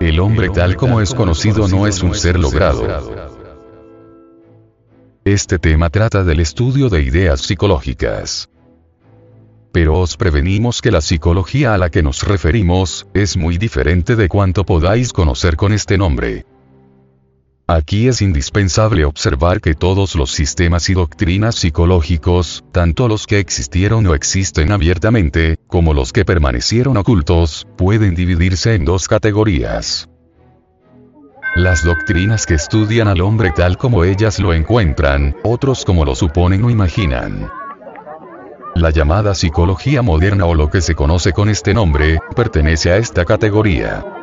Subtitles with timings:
[0.00, 2.86] El hombre tal como es conocido no es un ser logrado.
[5.26, 8.48] Este tema trata del estudio de ideas psicológicas.
[9.72, 14.28] Pero os prevenimos que la psicología a la que nos referimos, es muy diferente de
[14.28, 16.46] cuanto podáis conocer con este nombre.
[17.72, 24.04] Aquí es indispensable observar que todos los sistemas y doctrinas psicológicos, tanto los que existieron
[24.08, 30.08] o existen abiertamente, como los que permanecieron ocultos, pueden dividirse en dos categorías.
[31.54, 36.64] Las doctrinas que estudian al hombre tal como ellas lo encuentran, otros como lo suponen
[36.64, 37.52] o imaginan.
[38.74, 43.24] La llamada psicología moderna o lo que se conoce con este nombre, pertenece a esta
[43.24, 44.19] categoría.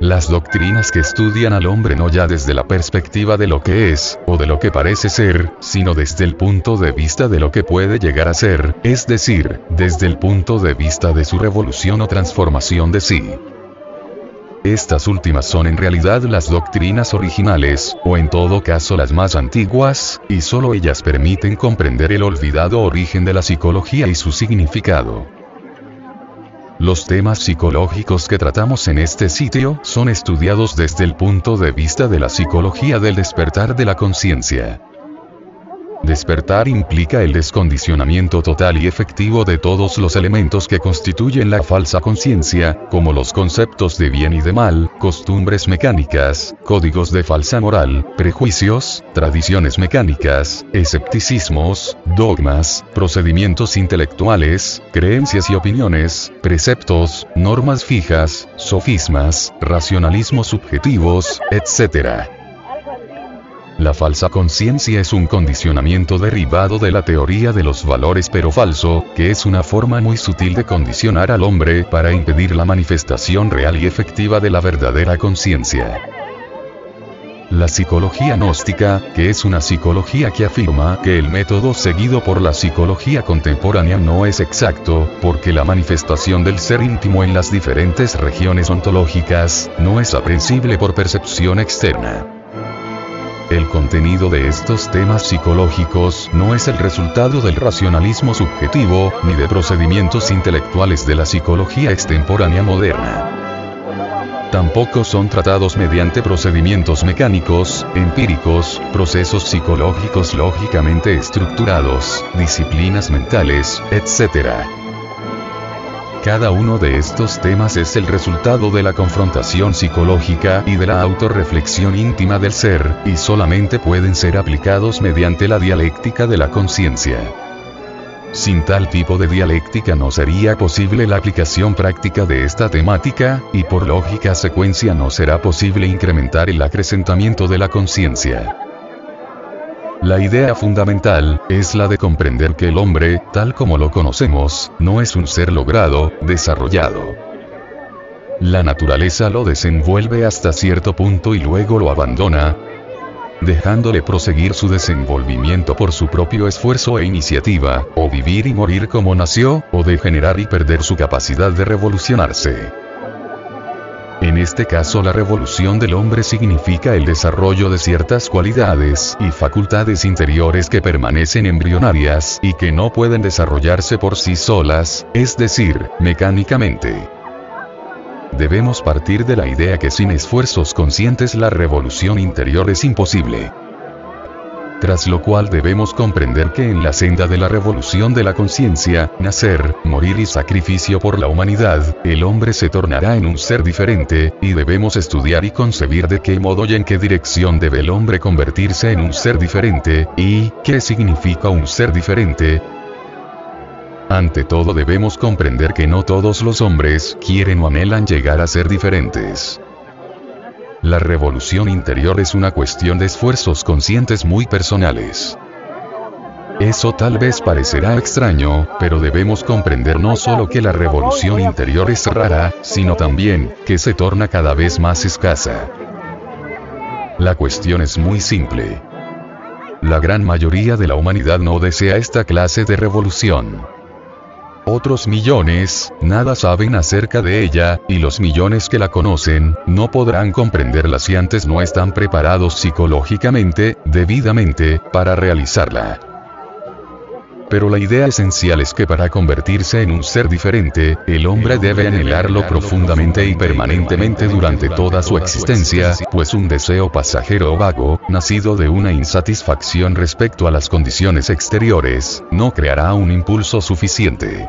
[0.00, 4.18] Las doctrinas que estudian al hombre no ya desde la perspectiva de lo que es,
[4.26, 7.62] o de lo que parece ser, sino desde el punto de vista de lo que
[7.62, 12.08] puede llegar a ser, es decir, desde el punto de vista de su revolución o
[12.08, 13.30] transformación de sí.
[14.64, 20.20] Estas últimas son en realidad las doctrinas originales, o en todo caso las más antiguas,
[20.28, 25.41] y solo ellas permiten comprender el olvidado origen de la psicología y su significado.
[26.82, 32.08] Los temas psicológicos que tratamos en este sitio son estudiados desde el punto de vista
[32.08, 34.80] de la psicología del despertar de la conciencia.
[36.02, 42.00] Despertar implica el descondicionamiento total y efectivo de todos los elementos que constituyen la falsa
[42.00, 48.04] conciencia, como los conceptos de bien y de mal, costumbres mecánicas, códigos de falsa moral,
[48.16, 60.48] prejuicios, tradiciones mecánicas, escepticismos, dogmas, procedimientos intelectuales, creencias y opiniones, preceptos, normas fijas, sofismas, racionalismos
[60.48, 62.41] subjetivos, etc.
[63.78, 69.04] La falsa conciencia es un condicionamiento derivado de la teoría de los valores pero falso,
[69.16, 73.76] que es una forma muy sutil de condicionar al hombre para impedir la manifestación real
[73.82, 76.00] y efectiva de la verdadera conciencia.
[77.50, 82.54] La psicología gnóstica, que es una psicología que afirma que el método seguido por la
[82.54, 88.70] psicología contemporánea no es exacto, porque la manifestación del ser íntimo en las diferentes regiones
[88.70, 92.41] ontológicas, no es aprensible por percepción externa.
[93.52, 99.46] El contenido de estos temas psicológicos no es el resultado del racionalismo subjetivo, ni de
[99.46, 104.48] procedimientos intelectuales de la psicología extemporánea moderna.
[104.50, 114.81] Tampoco son tratados mediante procedimientos mecánicos, empíricos, procesos psicológicos lógicamente estructurados, disciplinas mentales, etc.
[116.22, 121.02] Cada uno de estos temas es el resultado de la confrontación psicológica y de la
[121.02, 127.18] autorreflexión íntima del ser, y solamente pueden ser aplicados mediante la dialéctica de la conciencia.
[128.30, 133.64] Sin tal tipo de dialéctica no sería posible la aplicación práctica de esta temática, y
[133.64, 138.61] por lógica secuencia no será posible incrementar el acrecentamiento de la conciencia.
[140.02, 145.00] La idea fundamental, es la de comprender que el hombre, tal como lo conocemos, no
[145.00, 147.14] es un ser logrado, desarrollado.
[148.40, 152.56] La naturaleza lo desenvuelve hasta cierto punto y luego lo abandona,
[153.42, 159.14] dejándole proseguir su desenvolvimiento por su propio esfuerzo e iniciativa, o vivir y morir como
[159.14, 162.72] nació, o degenerar y perder su capacidad de revolucionarse.
[164.22, 170.04] En este caso la revolución del hombre significa el desarrollo de ciertas cualidades y facultades
[170.04, 177.08] interiores que permanecen embrionarias y que no pueden desarrollarse por sí solas, es decir, mecánicamente.
[178.38, 183.50] Debemos partir de la idea que sin esfuerzos conscientes la revolución interior es imposible
[184.82, 189.12] tras lo cual debemos comprender que en la senda de la revolución de la conciencia,
[189.20, 194.34] nacer, morir y sacrificio por la humanidad, el hombre se tornará en un ser diferente,
[194.42, 198.18] y debemos estudiar y concebir de qué modo y en qué dirección debe el hombre
[198.18, 202.60] convertirse en un ser diferente, y qué significa un ser diferente,
[204.08, 208.68] ante todo debemos comprender que no todos los hombres quieren o anhelan llegar a ser
[208.68, 209.60] diferentes.
[210.92, 215.38] La revolución interior es una cuestión de esfuerzos conscientes muy personales.
[216.60, 222.04] Eso tal vez parecerá extraño, pero debemos comprender no solo que la revolución interior es
[222.04, 225.70] rara, sino también, que se torna cada vez más escasa.
[227.18, 228.82] La cuestión es muy simple.
[229.80, 233.62] La gran mayoría de la humanidad no desea esta clase de revolución.
[234.64, 240.30] Otros millones, nada saben acerca de ella, y los millones que la conocen, no podrán
[240.30, 246.11] comprenderla si antes no están preparados psicológicamente, debidamente, para realizarla.
[247.52, 251.86] Pero la idea esencial es que para convertirse en un ser diferente, el hombre debe
[251.86, 258.56] anhelarlo profundamente y permanentemente durante toda su existencia, pues un deseo pasajero o vago, nacido
[258.56, 264.48] de una insatisfacción respecto a las condiciones exteriores, no creará un impulso suficiente.